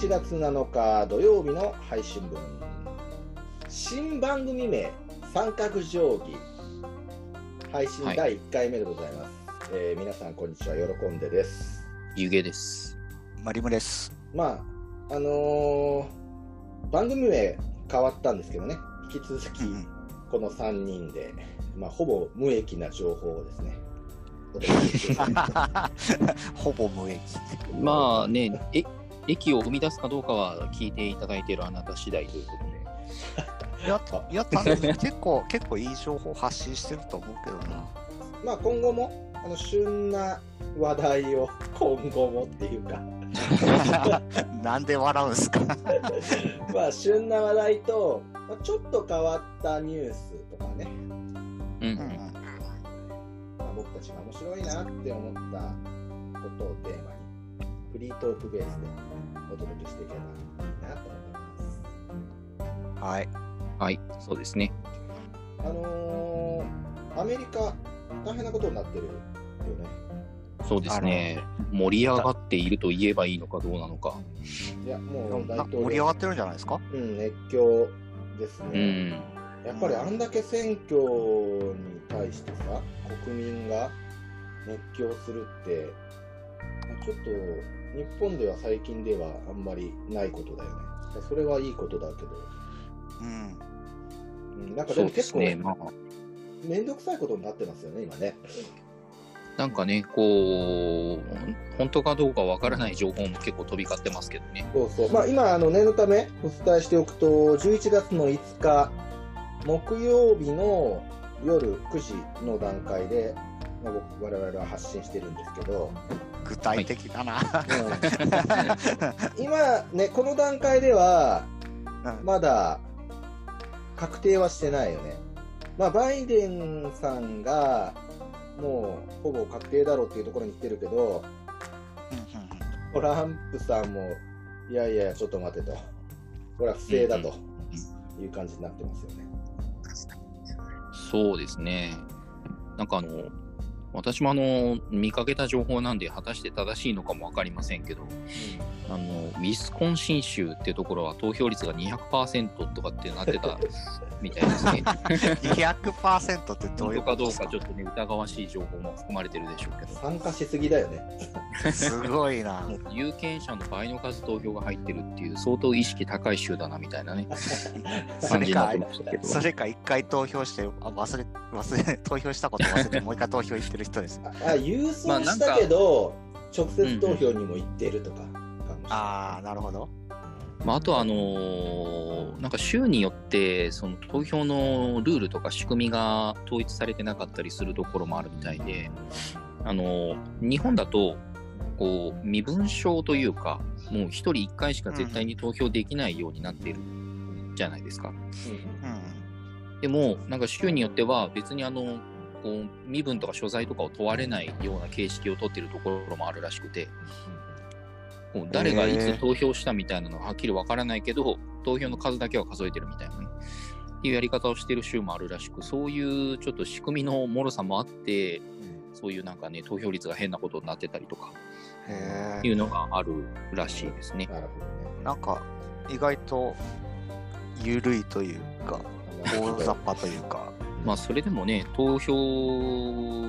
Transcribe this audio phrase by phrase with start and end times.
[0.00, 2.38] 11月7日土曜日の配信分。
[3.68, 4.90] 新番組名
[5.34, 6.34] 三角定規。
[7.70, 8.16] 配信はい。
[8.16, 9.30] 第1回目でございます、
[9.74, 10.82] えー皆さんこんにちは喜
[11.14, 11.86] んでです。
[12.16, 12.96] 湯気です。
[13.44, 14.10] マリムです。
[14.34, 14.64] ま
[15.10, 16.04] ああのー
[16.90, 17.58] 番組名
[17.92, 18.78] 変わったんですけどね。
[19.12, 19.86] 引き続きうん
[20.30, 21.34] この3人で、
[21.76, 23.76] まあ、ほぼ無益な情報をですね
[26.56, 27.20] ほぼ無益。
[27.78, 28.82] まあね、え
[29.28, 32.70] 駅を生み出すかどうかは聞いていただいているあなた次第ということで。
[33.86, 37.84] い や、いや、た結構、 結構いい情報発信してると思うけどな。
[38.44, 40.40] まあ今後もあの旬な
[40.78, 41.48] 話題を
[41.78, 43.00] 今後もっていうか。
[44.62, 45.60] なんで笑うんすか？
[46.74, 50.86] まあ旬な話題と、まあ、ちょっと変わったニュースとかね、
[51.80, 51.96] うんうん。
[53.56, 57.19] まあ、僕たちが面白いなって思ったことをテーマに
[57.92, 58.86] フリートークベースで
[59.52, 60.26] お届けしていければ
[60.64, 63.04] いいなと思ってます。
[63.04, 63.28] はい。
[63.78, 64.72] はい、そうですね。
[65.58, 67.74] あのーアメリカ
[68.24, 69.18] 大変なことになってるよね。
[70.66, 71.40] そうですね。
[71.72, 74.14] 盛り上がっていると言えばいいのかどうなのか。
[74.84, 76.80] いやもう大な統領盛り上がってるんじゃないですか？
[76.92, 77.88] うん熱狂
[78.38, 78.78] ですうね。
[78.78, 79.10] ん。
[79.66, 81.74] やっぱりあんだけ選挙に
[82.08, 82.80] 対してさ、
[83.24, 83.90] 国民が
[84.66, 85.88] 熱狂するって、
[87.04, 87.30] ちょっと
[87.94, 90.76] 日本では最近ではあんまりないことだよね。
[91.28, 92.28] それはいいことだけど、
[93.20, 93.58] うん。
[94.68, 95.56] うん、なんかでも結構ね。
[95.56, 95.76] まあ、
[96.64, 98.36] めんどくさいことになってますよね、今ね。
[99.56, 104.64] なんかね、こう、本当かどうかわからない情報も結構飛び交ってますけどね。
[104.72, 105.12] そうそう。
[105.12, 107.26] まあ今、あの念のためお伝えしておくと、
[107.58, 108.90] 11月の5日、
[109.66, 111.02] 木曜日の
[111.44, 112.14] 夜9時
[112.46, 113.34] の段階で、
[113.84, 115.90] まあ、僕我々は発信してるんですけど、
[116.50, 117.38] 具体的だな。
[117.38, 121.44] うん今ね、この段階では、
[122.04, 122.80] うんまだ
[123.96, 125.16] 確定はしてないよね。
[125.78, 127.92] まあ、バイデンさんが、
[128.60, 131.22] もうほぼ確定だろうっていうところに来てるけど、
[132.92, 134.16] トランプさんも、
[134.70, 135.72] いやいや、ちょっと待てと。
[136.56, 137.34] これは不正だと
[138.20, 139.16] いう感じになってますよね。
[141.10, 141.94] そうですね。
[142.78, 143.08] なんかあの、
[143.92, 148.06] 私もあの、見かけた情報なんで、果たして正しいのかも分かりませんけど、
[148.88, 153.58] あの、ウィスコンシン州ってところは投票率が200%とかってなってた。
[154.20, 154.82] みたいですね。
[154.82, 159.94] 200%ってどういう本当かどうかかちょっとね、疑わしい情報も含まれてるでしょうけど。
[160.00, 161.00] 参加しすぎだよね。
[161.72, 162.68] すごいな。
[162.90, 167.26] 有権者の倍の数投票が入ってるっていう相当意識高い州だなみたいなね
[168.20, 168.74] それか
[169.22, 174.20] それか一回投票して、あ忘れ、忘れ、投票したこと忘れて、 もう一回投票行ってる人です。
[174.24, 176.14] あ、あ郵まあなんか送したけど、
[176.56, 179.99] 直接投票にも行ってるとか、かもしれないああ、なるほど。
[180.64, 188.90] まあ、あとはあのーなんか州によってその投票のルールとか仕組みが統一されてなかったりするところもあるみたいで、
[189.62, 191.16] あのー日本だと
[191.78, 193.60] こう身分証というか
[193.90, 196.78] もう一人一回しか絶対に投票できないようになってる
[197.54, 198.08] じゃないですか。
[198.08, 199.80] うんうん。
[199.80, 201.98] でも、なんか州によっては別にあの、
[202.42, 206.88] こう身分とか所在とかを問われないような形式を取っているところもあるらしくて、
[208.32, 213.26] こう誰がいつ投票したみたいなのははっきりわからないけど、投票の数だけは数えてるみたいなね。
[213.98, 218.40] っていうやり方をしている州もあるらしく、そういうちょっと仕組みの脆さもあって、
[218.94, 221.32] そういうなんかね、投票率が変なことになってたりとか、
[221.88, 222.48] へえ。
[222.48, 224.26] いうのがあるらしいですね。
[224.26, 225.04] なるほどね。
[225.04, 225.42] なんか、
[225.88, 226.54] 意外と、
[227.62, 228.80] ゆるいというか、
[229.36, 230.49] 大雑把というか。
[230.84, 232.14] まあ、それでもね、投票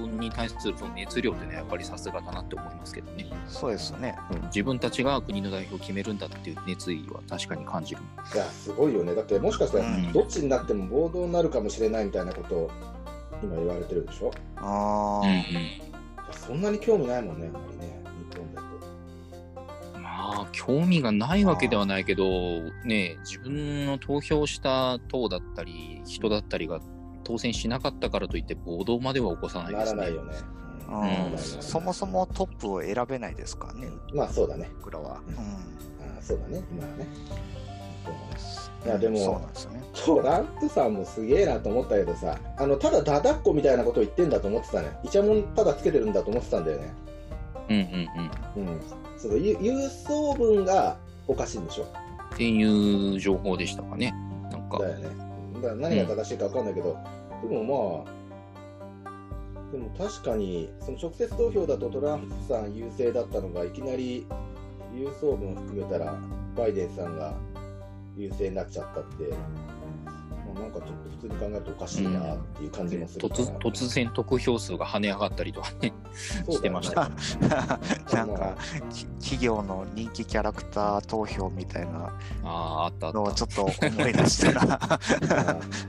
[0.07, 3.27] に対するその熱量ってね、やっぱりさすがだなって思いますけどね。
[3.47, 4.15] そうですね。
[4.31, 8.01] うん自分たちが国の代表を決めるんだっていう熱意は確かに感じる。
[8.33, 9.15] いや、すごいよね。
[9.15, 12.71] だって、もしかしたら、うんどっちになっても暴動になるかもしれないみたいなことを
[13.43, 14.31] 今言われてるでしょ？
[14.57, 15.41] ああ、うんいや
[16.31, 18.01] そんなに興味ないもんね、あんまりね、
[18.31, 18.67] 日本だと。
[19.95, 20.09] うん、ま
[20.43, 22.23] あ、興味がないわけではないけど、
[22.85, 26.79] ね、自分の投票した党だったり、人だったりが
[27.23, 30.01] 当選しなかったからといって暴動までは起こさないですね。
[30.01, 30.33] ならないよね。
[30.89, 34.69] うんうんそもそもトップを選べないですからね、まあ、そうだね。
[34.79, 35.21] 僕らは。
[35.25, 37.07] うんうあそうだね、今はね。
[38.85, 39.83] いやでもそうなんですよね。
[40.05, 44.91] トランプさんもすげえなと思ったけどさ、あの、ただダダっ子みたいなことを言ってんだと思ってたね。
[45.03, 46.93] イチャモンただつけてるんだと思ってたんだよね。
[47.69, 48.09] うんうん
[48.57, 48.67] うん。
[48.67, 48.81] うん。
[49.17, 50.97] そ郵送分が
[51.27, 51.83] おかしいんでしょ。
[52.33, 54.13] っていう情報でしたかね。
[54.51, 54.79] なんか。
[54.79, 55.09] だよね。
[55.61, 56.65] だから何が正しいか分かん。
[56.65, 56.97] ないけど、
[57.47, 58.21] でもまあ、
[59.71, 64.25] でも確かに、その直接投票だとトランプさん優勢だったのが、いきなり
[64.93, 66.19] 郵送分を含めたら、
[66.57, 67.33] バイデンさんが
[68.17, 69.80] 優勢になっちゃったって、まあ、
[70.53, 75.93] なんかちょっと普通に考えるとおかしいなっていう感じもするから、突突然得票数が跳ね上がったりとかね、
[76.49, 77.09] してましたよ
[78.13, 78.55] なんか、
[78.91, 82.13] き企業の人気キャラクター投票みたいな
[82.43, 83.11] ああ、あった。
[83.11, 84.99] のをちょっと思い出したら、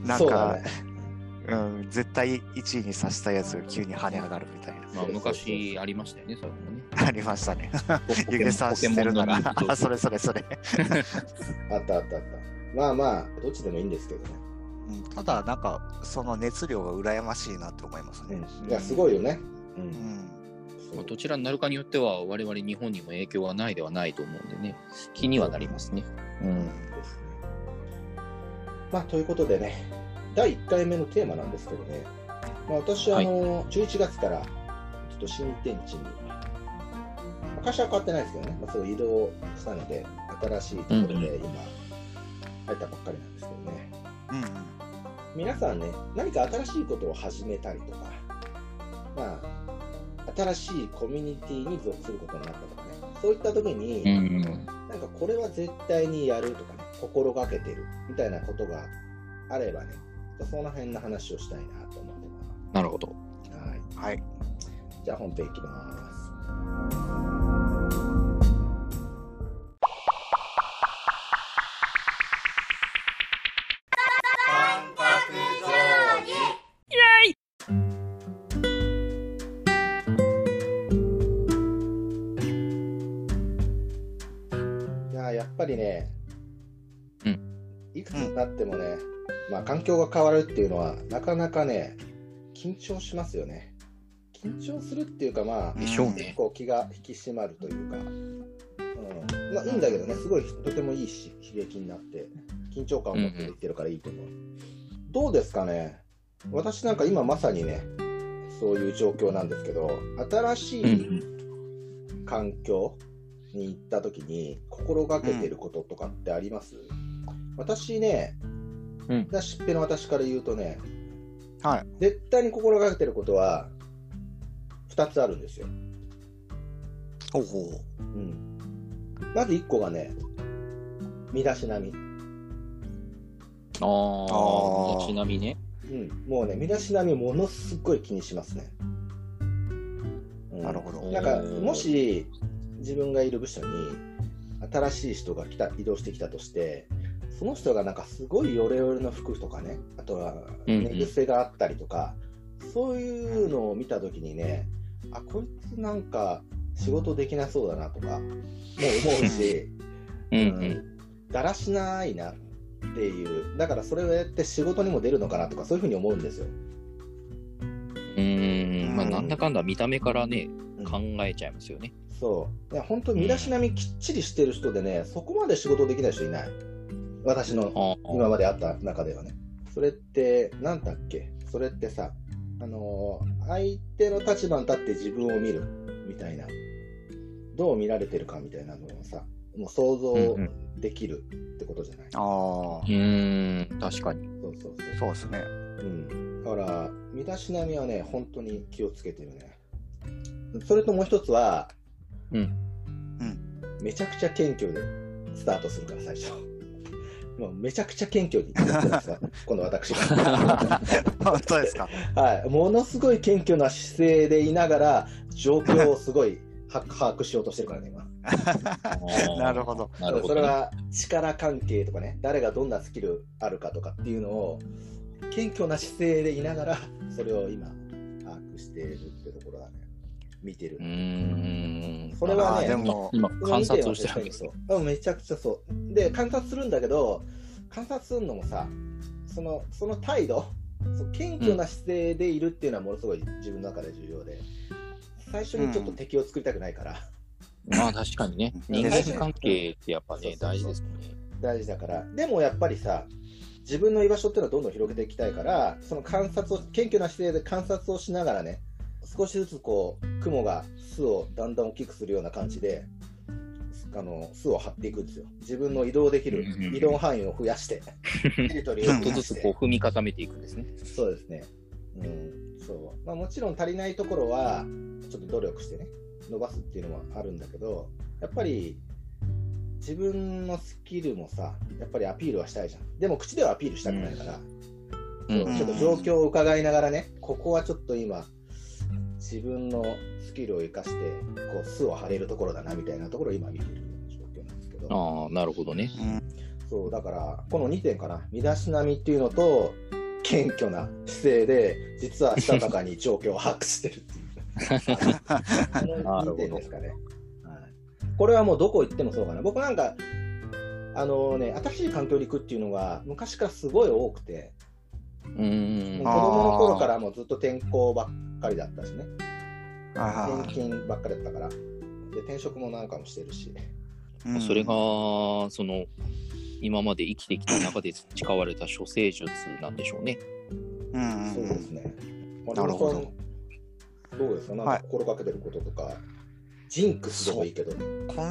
[0.05, 0.93] なんか、そうだね
[1.49, 4.81] うん、絶対1位にさせたやつが急に跳ね上がるみたいな。
[4.95, 6.83] まあ、昔ありましたよね、それもね。
[6.95, 7.71] ありましたね。
[8.07, 10.45] ポケ指さしてるならあそれそれそれ。
[11.71, 12.77] あったあったあった。
[12.77, 14.52] まあまあ、どっちでもいいんですけどね。
[14.89, 18.41] うんただ、なんか、その熱量が羨ましいなって思いますね。
[18.63, 18.69] うん。
[18.69, 19.39] いや、すごいよね。
[19.77, 19.81] う。
[19.81, 19.93] うんう
[20.95, 24.77] まあどちらになるかによっては、我々日本にも影響はないではないと思うんでね、
[25.15, 26.05] 気にはなりますね。
[26.43, 26.67] うん。
[26.67, 26.73] で
[27.05, 27.23] すね。
[28.93, 29.85] まあ、ということでね、
[30.35, 32.05] 第1回目のテーマなんですけどね、
[32.69, 36.53] まあ、私はあの、11月からちょっと新天地に、まあ
[37.65, 40.05] 会社は変わってないですけどね、まあ、そう移動したので、
[40.43, 41.51] 新しいところで今、
[42.67, 43.91] 入ったばっかりなんですけどね、
[44.33, 44.45] うん。
[45.37, 47.99] 皆さんね、何か新しいことを始めたりとか、
[49.17, 52.89] まあ、新しいコミュニティに属することになったとかね、
[53.21, 54.41] そういった時に、うん。
[54.41, 58.85] なんかこれは絶対にやるとかね、心がけてるみたいなことが
[59.51, 59.95] あればね、
[60.51, 62.29] その辺の話をしたいなと思って
[62.73, 63.15] まなるほど。
[63.45, 64.01] す。
[64.01, 64.13] はい。
[64.13, 64.23] はい。
[65.05, 67.42] じゃあ本編いきます。
[85.73, 86.09] りね、
[87.25, 87.41] うん
[87.95, 88.97] いくつになってもね、
[89.51, 91.97] まあ環境が変わるっていうのは、なかなかね、
[92.55, 93.75] 緊張しますよね。
[94.33, 96.35] 緊張するっていうか、まあ、結ね。
[96.37, 98.45] 構気が引き締まるというか、うん、
[99.55, 102.27] まあいいんだけどね、すごいとてもいいし刺激になって、
[102.75, 104.27] 緊張感を持ってできてるからいいと思う。
[105.11, 105.99] どうですかね、
[106.51, 107.83] 私なんか今まさにね、
[108.59, 109.91] そういう状況なんですけど、
[110.31, 112.97] 新しうんい環境
[113.55, 116.77] に行った時に心がけてることとかってあります、
[117.57, 118.37] 私ね、
[119.09, 120.79] うんしっぺの私から言うとね、
[121.63, 121.87] はい。
[122.01, 123.69] 絶対に心がけてることは
[124.91, 125.67] 2つあるんですよ。
[127.33, 127.81] ほうほう。
[128.01, 128.59] うん、
[129.35, 130.11] まず1個がね、
[131.33, 131.93] 身だしなみ。
[133.81, 135.57] ああーあ、ちなみにね。
[135.91, 138.65] うん、もうね、身だしなみをものすごい気にしますね。
[140.53, 141.01] うんなるほど。
[141.11, 142.27] なんか、うんもし
[142.83, 143.67] 自分がいる部署に
[144.71, 146.87] 新しい人が来た移動してきたとして、
[147.39, 150.35] その人がなんかすごいヨレヨレの服とかね、あとは
[150.67, 152.15] うんうん寝癖があったりとか、
[152.73, 154.69] そういうのを見たときにね、
[155.11, 156.43] あ、こいつなんか
[156.77, 158.31] 仕事できなそうだなとか、もう思
[159.25, 159.69] うし、
[160.31, 160.43] うんう。
[160.43, 160.89] うん
[161.33, 162.35] だらしないなっ
[162.95, 166.47] ていう、だからそれをやって仕事にも出るのかなとか、そういうふうに思うんですよ。
[168.19, 168.93] うん。
[168.95, 171.93] まあ、うんなんだかんだ見た目からね、うん考えちゃいますよね。
[172.19, 172.75] そう。
[172.75, 176.49] いや本当に身だしなみきっちりしてる人でね、そこまで仕事できない人いない。
[177.25, 179.35] 私のああ今まで会った中ではね。
[179.73, 181.31] それって、なんだっけ？
[181.51, 182.13] それってさ、
[182.61, 185.63] あのー相手の立場に立って自分を見る
[186.07, 186.47] みたいな、
[187.57, 189.25] どう見られてるかみたいなのをさ、
[189.57, 191.25] もう想像うんできる
[191.57, 192.07] ってことじゃない？
[192.15, 194.29] ああう、ーん、確かに。
[194.41, 194.97] そうそうそう。
[194.99, 195.39] そうですね。
[195.81, 199.52] うん、だから、身だしなみはね、本当に気をつけてるね。
[200.67, 201.69] それともう一つは、
[202.33, 202.53] うん。
[203.83, 204.81] めちゃくちゃ謙虚で
[205.35, 206.33] スタートするから、最初。
[207.39, 210.81] もうめちゃくちゃ謙虚にやってますわ 今度私が。
[211.25, 211.89] 本当ですか？
[212.15, 212.49] はい。
[212.49, 218.07] ものすごい謙虚な姿勢でいながら、状況をすごいは把握しようとしてるからね、今。
[219.39, 219.91] なるほど。
[219.99, 220.29] なるほど、ね。
[220.29, 224.59] それは力関係とかね、誰がどんなスキルあるかとかっていうのを、
[225.31, 226.79] 謙虚な姿勢でいながら、
[227.17, 227.67] それを今、
[228.25, 229.82] 把握しているってところだね。
[230.43, 230.83] 見てるう。
[230.83, 232.17] ーん。
[232.19, 235.95] それはねでも、今、観察をしてるわけですそううんめちゃくちゃそう。
[235.95, 237.23] で、観察するんだけど、
[237.71, 238.67] 観察するのもさ、
[239.35, 240.47] そのその態度、
[240.97, 244.39] そう謙虚な姿勢でいるっていうのはものすごい自分の中で重要で、
[245.31, 246.97] 最初にちょっと敵を作りたくないから、
[247.67, 251.09] まあ確かにね、人間関係ってやっぱね、大事ですもんね。
[251.41, 253.07] 大事だから、でもやっぱりさ、
[253.61, 258.61] 自分の居場所っていうのはどんどん広げていきたいから、その観察を、謙虚な姿勢で観察をしながらね、
[259.05, 262.85] 少しずつこう、雲が巣をだんだん大きくするような感じで、
[263.95, 265.27] あの巣を張っていくんですよ。
[265.41, 267.83] 自分の移動できるうんうんうん移動範囲を増やして、
[268.37, 270.67] テリトリーうんちょっとずつこう踏み固めていくんですね。
[270.85, 271.45] そうですね。
[271.99, 273.07] うん、そう。
[273.07, 274.65] まあもちろん足りないところは、
[275.11, 275.87] ちょっと努力してね、
[276.31, 277.89] 伸ばすっていうのもあるんだけど、
[278.21, 278.79] やっぱり、
[279.77, 282.99] 自分のスキルもさ、やっぱりアピールはしたいじゃん。
[282.99, 284.53] でも口ではアピールしたくないから、うん
[285.29, 288.27] ちょっと状況を伺いながらね、ここはちょっと今、
[289.23, 289.85] 自分の
[290.19, 290.95] スキルを生かして、
[291.55, 295.91] こう巣を張れるところだなみたいなところを今見てるような状況なんですけど、ああ、なるほどね。
[295.99, 296.23] うん
[296.69, 299.75] そうだから、この2点かな、身だしなみっていうのと、
[300.23, 304.23] 謙虚な姿勢で、実はしたたかに状況を把握してるっていう。
[306.03, 306.89] この2点ですかね。
[306.89, 306.97] はい、
[308.17, 309.43] これはもうどこ行ってもそうかな。
[309.43, 309.95] 僕なんか、
[310.95, 314.55] あのね、新しい環境に行くっていうのが昔からすごい多くて、
[315.37, 316.05] うもう子ーん。
[316.05, 318.09] 供の頃からもうずっと転校ば
[318.39, 319.05] っかりだったしね。
[319.97, 321.49] あ転勤ばっかりだったから。
[321.49, 321.57] で、
[322.21, 323.53] 転職もなんかもしてるし。
[324.25, 324.71] ーそれが、
[325.51, 325.87] その、
[326.61, 329.29] 今まで生きてきた中で培われた処世術
[329.61, 330.19] なんでしょうね。
[330.93, 331.95] うんうんそうですね。
[332.47, 333.13] まあなるほど
[334.19, 334.55] どうですか？
[334.55, 335.91] なんかはい心がけてることとか、
[336.69, 337.73] ジンクスでもいいけど。
[337.73, 337.79] コ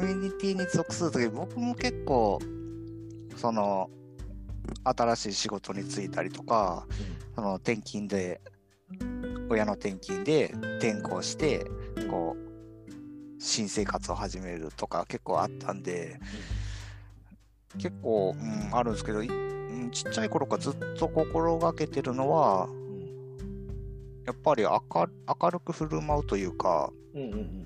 [0.00, 2.38] ミュニティに属するとき僕も結構
[3.36, 3.90] その
[4.84, 6.86] 新しい仕事に就いたりとか
[7.34, 8.40] その転勤で
[9.48, 11.66] 親の転勤で転校して
[12.10, 12.52] こう
[13.38, 16.18] 新生活を始めるとか結構あったんで
[17.78, 24.80] 結構、うん、あるんですけどいうんちっちゃい頃からずっと心がけてるのはうんやっぱり明
[25.40, 27.22] 明るく振る舞うというかうん。
[27.22, 27.62] うんうんうん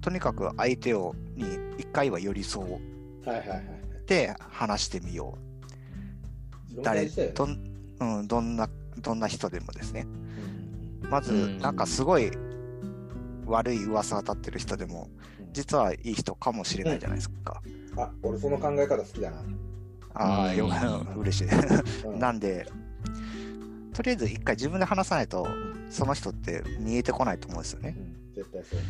[0.00, 1.46] とにかく相手をに
[1.78, 2.66] 一回は寄り添う。
[2.66, 3.26] うん。
[3.26, 4.26] はいはいはいはい。
[4.26, 5.38] で話してみよ
[6.78, 6.82] う。
[6.82, 7.58] 誰どん,、
[8.00, 8.68] うん、どんな
[8.98, 10.06] どんな人でもですね。
[11.02, 11.10] うん。
[11.10, 11.58] まずうん。
[11.58, 12.30] なんかすごい
[13.46, 17.62] 悪い噂が立ってる人でもうん実はいい人かもしれないじゃないですか、
[17.96, 19.42] あ、俺その考え方好きだな。
[20.14, 21.20] ああようん。
[21.20, 21.48] 嬉しい。
[22.04, 22.18] うん。
[22.18, 22.66] なんで
[23.92, 25.46] とりあえず一回自分で話さないと
[25.88, 27.96] その人って見えてこないと思うんですよね。
[27.96, 28.34] うん。
[28.34, 28.80] 絶対そう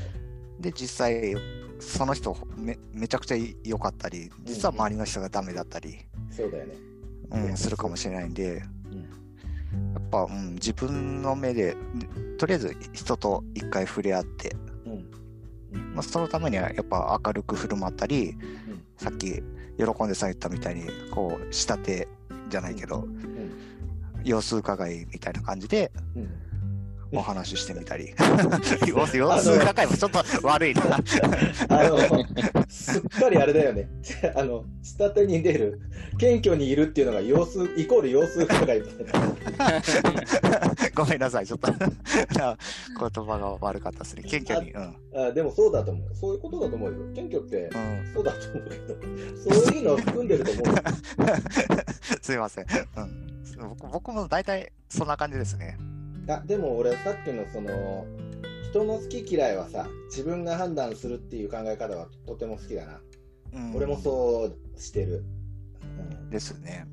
[0.61, 1.34] で実際
[1.80, 5.99] その人めめちゃくちゃ良かったり実は周りの人がダメだったり、
[6.30, 6.75] そうだよね。
[7.30, 9.92] うん、するかもしれないんでうん。
[9.92, 12.06] やっぱ、うん、自分の目でで
[12.38, 14.54] とりあえず人と一回触れ合って、
[14.87, 15.94] うん。
[15.94, 18.37] まあ、そのためにはやっぱ明るく振る舞ったり、
[18.96, 19.42] さっき
[19.76, 22.08] 喜んでさん言ったみたいにこう仕立て
[22.49, 23.52] じゃないけど、うん。
[24.25, 26.43] 様子伺いみたいな感じでうん
[27.14, 28.12] お話ししてみたたり
[28.87, 30.83] 様子様子伺いもちょっと悪いな。
[31.68, 33.88] あの、すっかりあれだよね。
[34.35, 35.80] あの、下手に出る、
[36.18, 39.23] 謙虚にいるっていうのが様子、イコール様子伺いみたい
[39.59, 39.83] な。
[40.94, 41.73] ごめんなさいちょっと。
[41.73, 44.23] 言葉が悪かったですね。
[44.25, 44.73] 謙虚に。
[44.73, 46.14] うん、あでもそうだと思う。
[46.14, 46.99] そういうことだと思うよ。
[47.14, 50.83] 謙虚って、うん、そうだと思うけど、そういうのを含んでると思うよ。
[52.21, 52.66] すいません、
[52.97, 55.76] うん、僕僕も大体そんな感じですね
[56.28, 58.07] あでも俺、さっきのその、
[58.71, 63.00] 人の好き嫌いはさ、自分が判断するっていう考え方はとても好きだな。
[63.52, 65.25] うん俺もそうしてる。
[65.83, 66.85] うんですね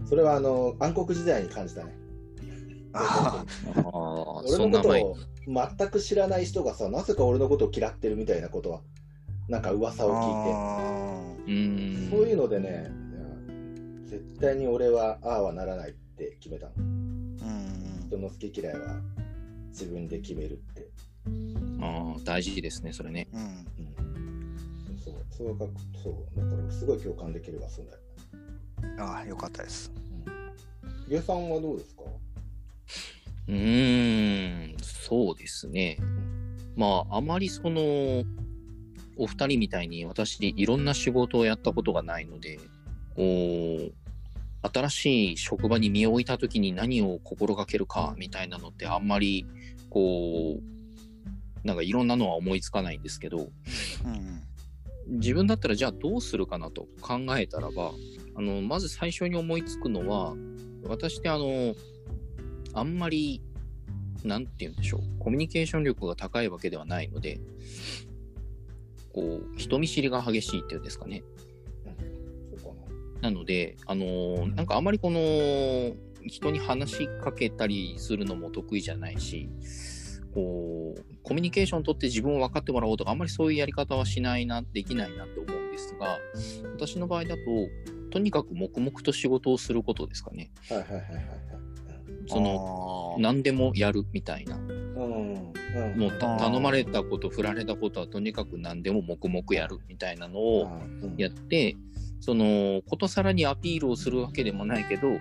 [0.00, 1.96] うん、それはあの暗黒時代に感じたね。
[2.92, 3.44] あ
[3.76, 5.16] ああ、俺のことを
[5.46, 8.80] 全く知らない人がさ、なぜか俺のことを嫌ってるみたいなことは、
[9.48, 10.22] なんか噂を聞
[11.44, 12.08] い。
[12.08, 12.90] て、そういうのでね、
[14.06, 17.07] 絶対に俺はああはならないって決めたの。
[18.08, 19.00] 人の好き嫌いは
[19.68, 20.88] 自分で決めるって。
[21.80, 23.28] ああ、大事ですね、それね。
[23.32, 25.66] うんうん、そう、そうか、
[26.02, 27.88] そう、だからすごい共感できるわ、それ。
[28.98, 29.92] ああよかったです
[31.04, 32.02] ヒゲさんはどうですか？
[33.48, 35.98] うーん、そうですね。
[36.76, 38.24] まあ、あまりその、
[39.16, 42.58] お二人みたいに私、いろんな仕事をやったことがないので、
[43.16, 43.22] こ
[43.90, 43.92] う、
[44.62, 49.46] 新しい職場に身を置いたときに何を心がけるかみたいなのってあんまり、
[49.90, 53.38] こう、なんかいろんなのは思いつかないんですけど、
[54.04, 54.42] うん
[55.08, 57.92] 自分だったらじゃあどうするかなと考えたらば、
[58.34, 60.34] あの、まず最初に思いつくのは、
[60.84, 61.74] 私ってあの、
[62.74, 63.42] あんまり、
[64.22, 67.40] なんて言うんでしょう、コミュニケーション力が高いわけではないので、
[69.14, 71.22] こう、人見知りが激しいっていうんですかね。
[73.20, 73.30] な。
[73.30, 75.94] なので、あのーなんかあまりこの、
[76.26, 79.48] 人に話しかけたりするのも得意じゃないし、
[80.34, 86.18] こう、コミュニケーション取って自分を分かってもらおうとか、あんまりそういうやり方はしないな、できないなって思うんですが、
[86.74, 87.42] 私の場合だと、
[88.10, 90.50] とにかく黙々と仕事をすることですかね。
[90.68, 91.28] はいはいはいはいはい。
[92.26, 94.56] その、の何でもやるみたいな。
[94.56, 94.62] うん。
[94.64, 95.98] うん。
[95.98, 100.68] もう頼まれたこと、振られたことはとにかく何でも黙々やるみたいなのを
[101.02, 101.76] うんやって、
[102.20, 105.18] その、ことさらにアピールをするわけでもないけど、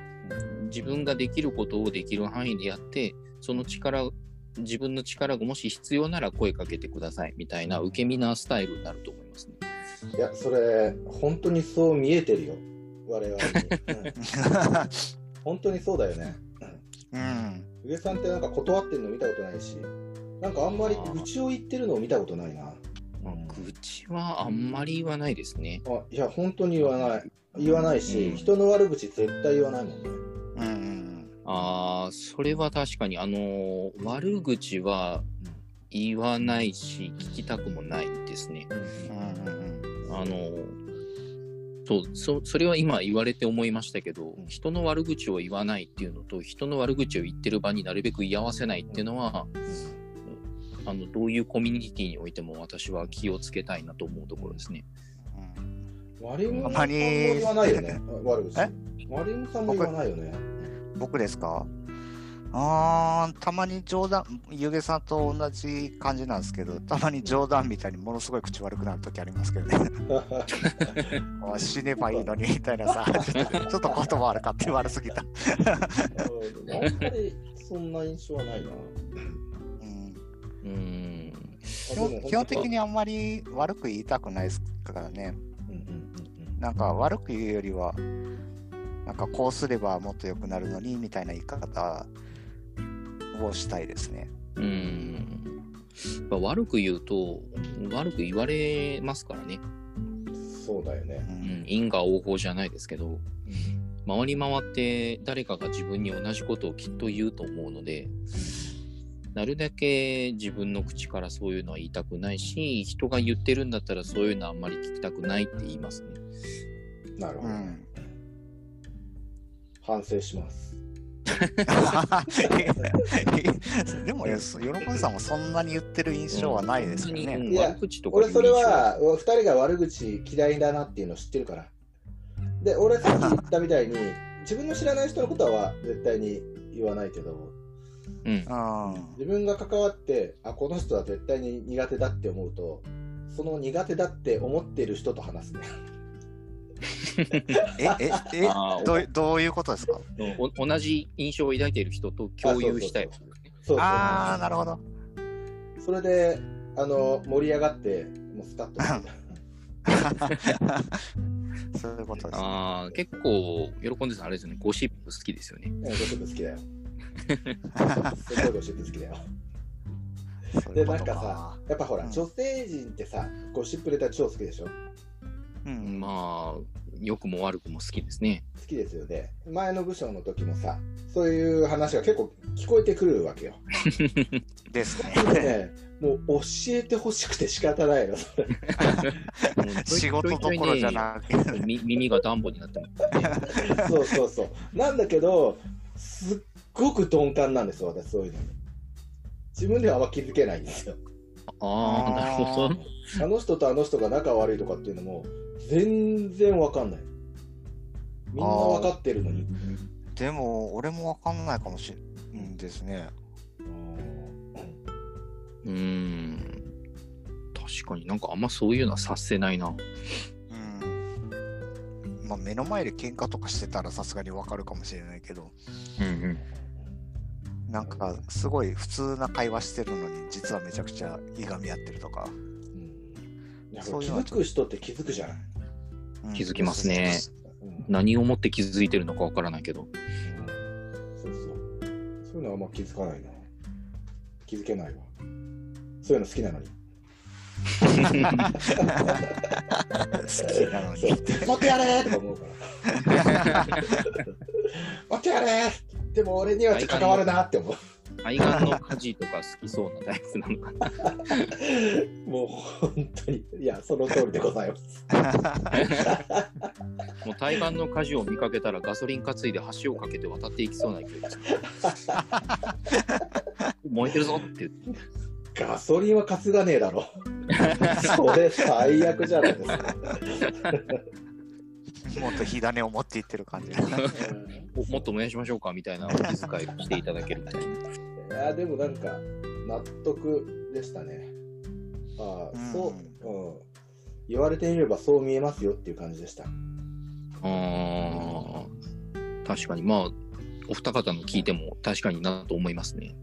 [0.65, 4.09] 自分ができることをできる範囲でやって、その力、
[4.57, 9.53] 自分の力がもし必要なら声かけてくださいみたいな受け身なスタイルになると思いますね。
[10.17, 12.55] いや、それ、本当にそう見えてるよ。
[13.07, 13.49] 我々に。
[13.87, 16.35] うん本当にそうだよね。
[17.13, 17.63] うん。
[17.85, 19.77] 上さんってなんか断ってんの見たことないし、
[20.41, 22.73] なんかあんまり愚痴を言ってるのを見たことないな。
[23.23, 23.33] まあ
[23.65, 25.81] 愚痴はあんまり言わないですね。
[25.87, 27.31] あいや、本当に言わない。
[27.59, 30.09] 言わないし、うん人の悪口絶対言わないもんね。
[30.57, 31.29] うんうん。
[31.45, 35.23] ああ、それは確かに、あのー悪口は
[35.89, 38.67] 言わないし、聞きたくもないですね。
[38.69, 40.87] うんうんあのー
[41.87, 49.47] そうそそれは今言われて思いましたけど、うん人の悪口を言わないっていうのと人の悪口を言ってる場になるべく居合わせないっていうのは、
[50.87, 54.85] あのどういうコミュニティにおいても私は気をつけたいなと思うところですね。
[56.17, 56.23] うん。
[56.47, 56.71] んも
[57.35, 57.73] 言わない
[59.51, 60.33] さんも言わないよね。
[60.95, 61.65] 僕ですか？
[62.53, 69.91] あーたまに冗談、ゆげさんと同じ感じなんですけど、たまに冗談みたいにものすごい口悪くなるときありますけどね。
[71.59, 75.21] 死ねばいいのにみたいなさ、ちょっとちょっと言葉悪かって悪すぎた。
[75.21, 75.27] あん
[77.03, 78.71] まりそんな印象はないな。
[80.67, 81.33] うんうーん
[81.67, 85.33] 基本基本的にあんまり悪く言いたくないですからね。
[85.69, 86.07] うんうんうん
[86.59, 87.93] なんか悪く言うよりは、
[89.05, 92.05] なんかこうすればもっと良くなるのにみたいな言い方
[93.43, 94.27] をしたいですね。
[94.55, 95.77] うーん
[96.29, 97.41] まあ悪く言うと
[97.91, 99.59] 悪く言われますからね。
[99.95, 101.31] うんそうだよねう。
[101.31, 103.19] うんん、因果応報じゃないですけど、
[104.07, 108.07] 回り回って誰かが自分に同じことをきっと言うと思うので、
[109.37, 116.07] なるだけ自分の口からそういうのは言いたくないし、人が言ってるんだったらそういうのはあんまり聞きたくないって言いますね。
[117.19, 117.53] なるほど。
[117.53, 117.85] うん
[119.83, 120.75] 反省します。
[124.05, 127.35] でも、ね、そ喜びさんもそんなに言ってる印象はないですよね。
[127.35, 131.69] うんいや悪口とか俺それは、二人が悪口嫌いだなっていうの知ってるから。
[132.63, 133.97] で、俺さっき言ったみたいに、
[134.41, 136.41] 自分の知らない人のことは絶対に
[136.73, 137.55] 言わないけど、
[138.27, 138.33] うん。
[138.33, 142.83] うん自分が関わって、あ、この人は絶対に苦手だって思うと、
[143.35, 145.61] その苦手だって思ってる人と話すね。
[147.79, 148.41] え、え、え
[148.85, 149.99] どういどういうことですか？
[150.37, 153.09] お同じ印象を抱いている人と共有したい
[153.79, 154.79] ああ、なるほど。
[155.83, 156.39] それで、
[156.75, 159.01] あの、盛り上がって、もうスタッとする。
[161.79, 162.39] そういうことです。
[162.39, 165.69] ああ、結構、喜んでさんあれですよね、ゴシップ好きですよね。
[165.69, 166.57] うんゴシップ好きだよ。
[168.27, 169.17] すごいゴシップ好きだよ。
[170.73, 174.67] で、なんかさ、やっぱほら、うん女性陣ってさ、ゴシップレター超好きでしょ？
[175.65, 176.61] うん、まあ、
[177.01, 178.43] 良くも悪くも好きですね。
[178.59, 179.31] 好きですよね。
[179.45, 180.79] 前の部署の時もさ、
[181.13, 183.55] そういう話が結構聞こえてくるわけよ。
[184.71, 185.33] ですね。
[185.33, 188.47] ね、もう教えてほしくて仕方ないの、それ。
[189.85, 191.59] 仕事どころじゃなくて。
[191.59, 192.81] み耳がダンボになって。
[193.89, 194.77] そうそうそう。
[194.77, 195.57] なんだけど、
[195.97, 196.37] すっ
[196.77, 198.45] ごく鈍感なんですよ、私、そういうのに。
[199.49, 200.95] 自分ではあんま気づけないんですよ。
[201.59, 202.75] ああ、なるほど。
[203.23, 205.25] あの人とあの人が仲悪いとかっていうのも、
[205.69, 206.99] 全然わかんない。
[208.31, 209.47] みんなわかってるのに。
[210.15, 211.97] でも、俺もわかんないかもしれ
[212.39, 213.09] んですね。
[215.65, 216.39] うーん。
[217.53, 219.67] 確かになんかあんまそういうのは察せないな。
[219.67, 219.71] う
[221.35, 222.27] ん。
[222.27, 225.51] まあ、目の前で喧嘩とかしてたらさすがにわかるかもしれないけど、
[225.99, 226.37] うんうん。
[227.69, 232.25] なんか、すごい普通な会話してるのに、実はめちゃくちゃいがみ合ってるとか。
[232.27, 232.47] うん
[233.79, 235.37] そういうのはづく人って気づくじゃない。
[236.23, 237.19] うん気づきますね。
[237.61, 239.87] うん何をもって気づいてるのかわからないけど。
[241.21, 241.43] そうそう。
[242.31, 243.29] そういうのはあんま気づかないな。
[244.45, 245.01] 気づけないわ。
[246.01, 246.67] そういうの好きなのに。
[247.67, 247.97] 好き
[250.71, 251.01] なのに。
[251.03, 251.17] そう。
[251.17, 252.45] 待ってやれーとか思うか
[253.05, 253.67] ら。
[255.09, 255.86] 待ってやれー
[256.17, 257.75] でも俺には関わるなって思う。
[258.23, 260.91] 海岸の家事とか好きそうなタイプなのかな。
[262.25, 263.43] もう本当に。
[263.59, 265.05] いや、その通りでございます。
[267.23, 271.37] もう対岸の火事を見かけたらガソリン担いで橋をかけて渡っていきそうな勢いです。
[273.87, 274.99] 燃えてるぞって言って。
[275.53, 277.05] ガソリンは担がねえだろ。
[278.15, 279.95] それ最悪じゃないですか。
[282.19, 283.71] もっと火種を持っていってる感じ。
[284.75, 286.37] お もっと燃やしましょうかみたいなお気遣いを
[286.83, 287.57] していただけると。
[287.57, 287.61] い
[288.31, 289.19] や、でもなんか、
[289.67, 291.29] 納得でしたね。
[292.19, 293.53] ああ、そう、うん。
[294.27, 296.45] 言われてみればそう見えますよっていう感じでした。
[297.41, 300.11] あー確かに、まあ、
[300.67, 303.15] お二方の聞いても確かになと思いますね。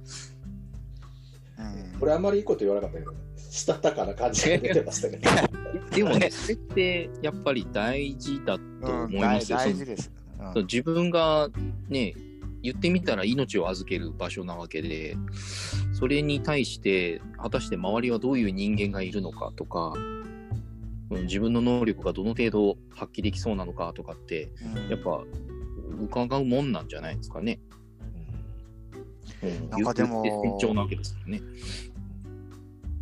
[1.59, 5.31] うんこれあんまりいいこと言わなかったけど、したたかな感じが出てましたけど。
[5.91, 9.59] でもね、 それってやっぱり大事だと思いますよ。
[9.59, 10.11] その大大事です。
[10.19, 10.25] うん
[10.67, 11.49] 自分が
[11.89, 12.15] ね、
[12.63, 15.17] 言ってみたら命を預ける場所なわけで、
[15.93, 19.93] それに対して、果たして周りはどういう人間がいるのかとか、
[21.11, 25.25] うん自分の能力がどの程度発揮できそうなのかとかって、うんやっぱ
[26.03, 27.61] 伺うもんなんじゃないですかね。
[29.43, 31.41] うん、なんかでも言って成長なわけですよね。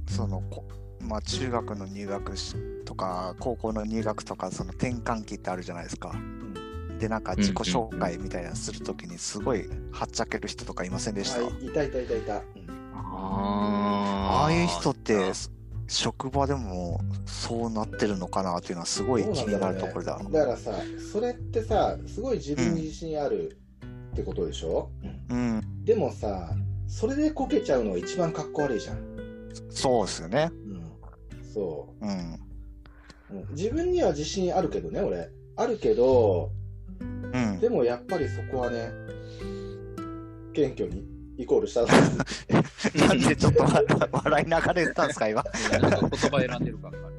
[0.09, 0.65] そのこ
[1.03, 6.15] まあ中学の入学しとか高校の入学とかその転換期ってあるじゃないですか。
[6.99, 11.41] でなんか自己紹介みたいなのするときにすごいはっちゃける人とかいませんでした？
[11.41, 12.37] あいたいたいたいた。
[12.37, 12.43] うん
[12.95, 15.33] あああいう人って
[15.87, 20.19] 職場でもそうなってるのかなっていうのはすごい気になるところだ。
[20.31, 20.73] だからさ、
[21.13, 23.59] それってさ、すごい自分に自信ある
[24.13, 24.91] ってことでしょ、
[25.29, 26.55] うん、でもさ、
[26.87, 28.99] それでこけちゃうのが一番かっこ悪いじゃん。
[29.69, 30.51] そうですよね。
[31.53, 32.09] そうん。
[32.09, 32.13] う。
[32.13, 35.29] うん自分には自信あるけどね、俺。
[35.57, 36.51] あるけど、
[37.01, 37.59] うん。
[37.61, 38.91] でもやっぱりそこはね、
[40.53, 41.07] 謙虚に
[41.39, 41.83] イコールした。
[43.07, 45.43] なんでちょっと笑笑いながら言ったんですか、今。
[45.71, 47.17] 言葉選んでる感がある。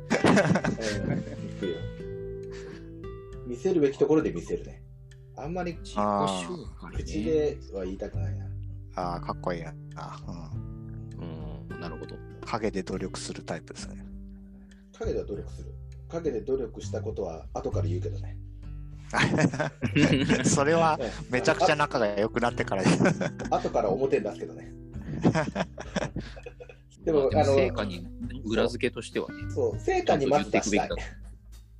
[1.08, 1.76] うんいくよ
[3.48, 4.84] 見せるべきところで見せるね。
[5.36, 5.96] あんまり口
[7.24, 8.46] では言いたくないな。
[8.96, 9.74] ああ、かっこいいな。
[10.28, 11.70] うん。
[11.72, 12.16] うん、なるほど。
[12.46, 14.03] 影で努力するタイプですね。
[15.00, 15.74] 陰では努力する。
[16.10, 18.38] 陰で努力したことは後から言うけどね。
[20.44, 23.04] それはうんめちゃくちゃ仲が良くなってからです。
[23.52, 24.74] あ 後から表に出すけどね。
[27.06, 28.08] でも、でもあの、成果に
[28.46, 30.90] 裏付けとしてはね、そう、成果にまず出したい。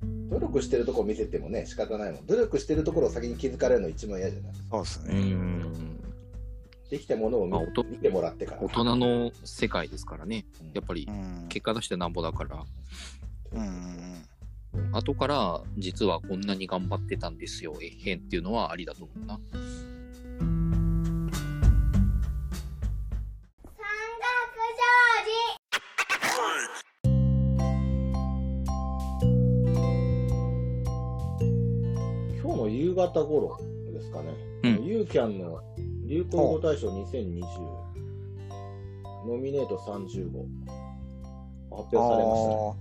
[0.02, 2.26] 努力してるところ見せてもね、仕方ないもん。
[2.26, 5.14] 努力してるところを先に気づかれるの一番嫌じゃないうそうですね。
[6.94, 6.98] ん。
[6.98, 8.62] できたものを見,、まあ見てもらってから。
[8.62, 10.46] 大人の世界ですからね。
[10.60, 11.46] うんやっぱりうん。
[11.48, 12.64] 結果出してなんぼだから、
[13.52, 14.24] うん。
[14.92, 19.38] 後から実はこんなに頑張ってたんですよ、えっへんっていうのはありだと思うな。
[32.42, 33.58] 今日の夕方頃
[33.92, 34.34] ですかね。
[34.64, 35.60] うんユーキャンの
[36.06, 37.40] 流行語大賞2020
[39.26, 40.46] ノミネート30号
[41.84, 42.76] 発表されましたね。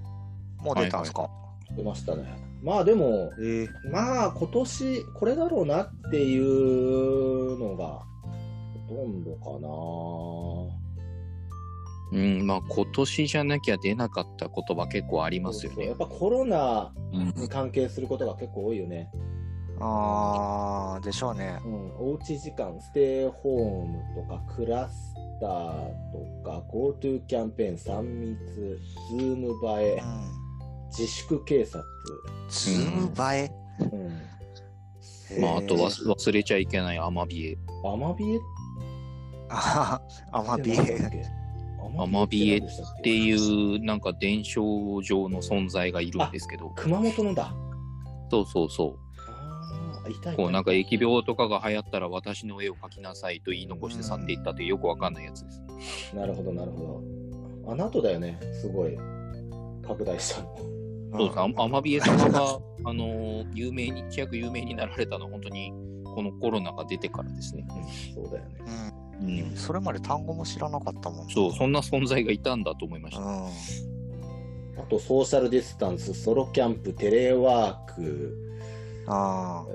[0.62, 1.30] もう出たんですか？
[1.78, 2.38] 出ましたね。
[2.62, 8.02] まあでも、ええまあ今年これだろうなっていうのが
[8.88, 9.50] ほとんどか
[12.12, 15.48] うん、まあ今年じゃなきゃ出なかった言葉結構ありな。
[15.48, 15.98] ますよねそうそうやっ。
[15.98, 19.10] ぱコロナうんに関係することが結構多いよね。
[19.80, 21.60] ああ、でしょうね。
[21.66, 25.52] うん、おうち時間、ステイホームとか、クラスター
[26.12, 29.48] とか、GoTo キャンペーン、3密、 Zoom
[29.80, 30.32] 映えう、ん。
[30.90, 31.84] 自粛警察。
[32.50, 33.52] Zoom映え？
[33.80, 37.58] うん、まああとへ忘忘れちゃいけないアマビエ。
[37.84, 38.40] アマビエ
[39.50, 40.00] あ
[40.32, 40.76] あ、アマビエ。
[42.00, 44.62] アマビエっっていうなんか伝承
[45.02, 47.54] 上の存在がいるんですけど、熊本のだ。
[48.30, 48.98] そうそうそ。
[50.36, 55.62] こうなんか疫病とかが流行ったら私の絵を描きなさいと言い残して去っていったというよくわかんないやつです。
[56.16, 57.02] なるほど、なるほ
[57.66, 57.72] ど。
[57.72, 58.98] あの後だよね、すごい。
[59.86, 60.74] 拡大したの。
[61.16, 65.72] そうですアアマビエ様が、 あのー有名に、一躍有名になられたのは本当に
[66.04, 67.66] このコロナが出てからですね。
[68.14, 68.56] そうだよね。
[69.22, 69.30] うん。
[69.40, 73.22] うん、それまで単語も知らなかったもんねそう、そんな存在がいたんだと思いました。
[73.22, 73.46] うん。
[74.80, 78.53] あと、ソーシャルディスタンス、ソロキャンプ、テレワーク、
[79.08, 79.66] あ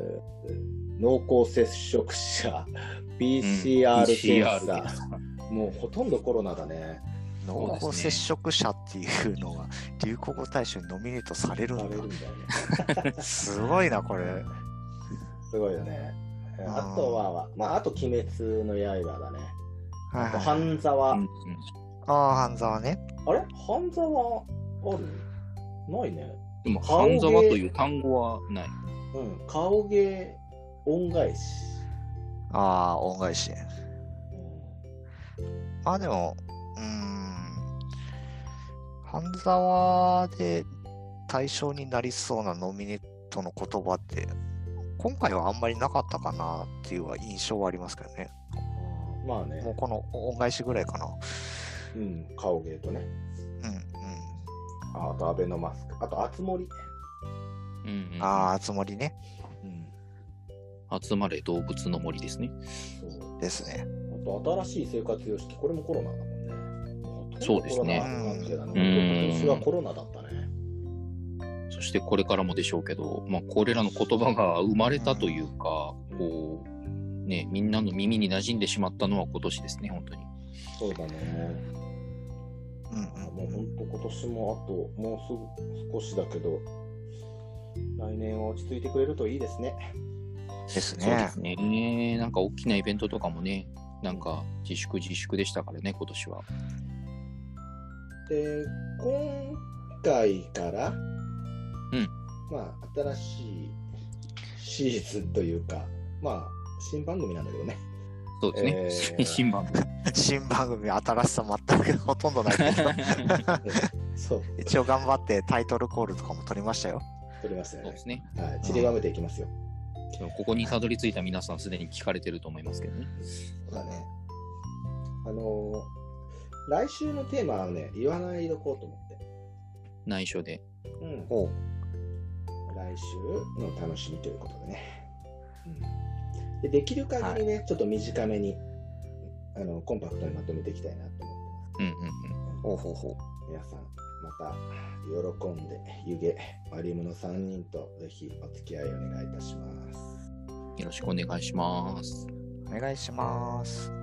[1.01, 2.67] 濃厚接触者、
[3.19, 5.07] PCR 検査、
[5.51, 7.01] もうほとんどコロナだね。
[7.49, 9.67] あ、濃厚接触者っていうのが
[10.05, 13.15] 流行語大賞にノミネートされるんだだよね。
[13.21, 14.25] すごいな、これ。
[15.51, 16.13] すごいよね。
[16.67, 18.25] あとは、まあ、あと、鬼滅
[18.65, 19.39] の刃だね。
[20.13, 21.13] はいはい、半沢。
[21.13, 21.29] うんうん
[22.11, 22.99] ああ、半沢ね。
[23.27, 23.45] あれ？
[23.67, 25.07] 半沢ある？
[25.89, 26.35] ないね。
[26.65, 28.69] でも、半沢という単語はない。
[29.15, 29.47] うん。
[29.47, 30.37] 顔芸、
[30.87, 31.41] 恩返し。
[32.53, 33.51] ああ、恩返し。
[33.51, 33.69] うん
[35.85, 36.37] まあでも、
[36.77, 37.29] うーん。
[39.05, 40.65] 半沢で
[41.29, 44.29] 対象になりそうなノミネートの言葉って、
[44.99, 48.31] 今回はあんまりなかったかなっていう印象はありますけどね。
[49.27, 51.07] まあねもう、この恩返しぐらいかな。
[51.97, 53.01] うん、顔芸とね。
[53.63, 53.71] うん
[54.97, 55.09] うん。
[55.09, 56.05] ああと、アベノマスク。
[56.05, 56.69] あと、あつ森。
[57.89, 59.15] うんうん、ああ、つもりね。
[60.91, 61.01] うん。
[61.01, 62.51] 集まれ動物の森ですね。
[63.01, 63.41] そう。
[63.41, 63.87] ですね。
[64.13, 65.57] あと、新しい生活様式。
[65.57, 67.37] これもコロナだもんね。
[67.41, 68.75] そうですね今
[69.33, 70.29] 年はコロナだったね。
[71.71, 80.23] そしてこれからもでしょうけど、まあ、これらの言葉が生まれたというか、こう、ね、みんなの耳に馴染んでしまったのは今年ですね、本当に。
[80.79, 81.69] そうだね。
[81.73, 85.19] うんもう本当今年もあともう
[85.61, 86.59] すぐ少しだけど、
[87.99, 89.75] 来年は落ち着いてくれるといいですね。
[90.67, 91.29] ですそうでね。
[91.33, 92.19] すね。
[92.19, 93.67] なんか大きなイベントとかもね、
[94.03, 96.43] なんか自粛自粛でしたからね、今年は。
[98.29, 98.65] で、
[99.01, 99.57] 今
[100.03, 102.09] 回から、うん
[102.51, 103.71] まあ、新しい
[104.59, 105.85] シーズンというか、
[106.23, 106.49] まあ、
[106.91, 107.77] 新番組なんだけどね。
[108.41, 109.17] そうですね。
[109.17, 109.85] えー新番組。
[110.15, 112.73] 新番組、新しさ全くほとんどないけど、
[114.17, 117.03] そう、一応頑張ってタイトルコールとかも取りましたよ。
[117.41, 117.99] 撮りますよねそうで。
[117.99, 118.25] すね。
[118.37, 119.49] はい、散りばめていきますよ。
[120.37, 123.07] ここにたどり着いた皆さんすでに聞かれてると思いますけどね。
[123.71, 124.05] そうだね。
[125.27, 125.99] あのー
[126.69, 129.19] 来週のテーマはね、言わないでおこうと思って。
[130.05, 130.63] 内緒で。
[131.01, 131.27] うん。
[131.31, 131.51] おう
[132.77, 135.09] 来週の楽しみということでね。
[135.67, 138.55] うん、でできる限りね、ちょっと短めに
[139.57, 141.33] あのコンパクトにまとめていきたいなと思
[141.73, 142.63] ってうんうんうん。
[142.63, 143.15] ほうほうほう。
[143.17, 143.29] ます。
[143.49, 143.98] 皆さん、ま
[144.39, 144.55] た
[145.09, 146.35] 喜んで、湯気、
[146.71, 149.99] マリウムの3人とぜひお付き合いお願いいたします。
[150.79, 152.27] よろしくお願いします。
[152.69, 153.91] お願いします。「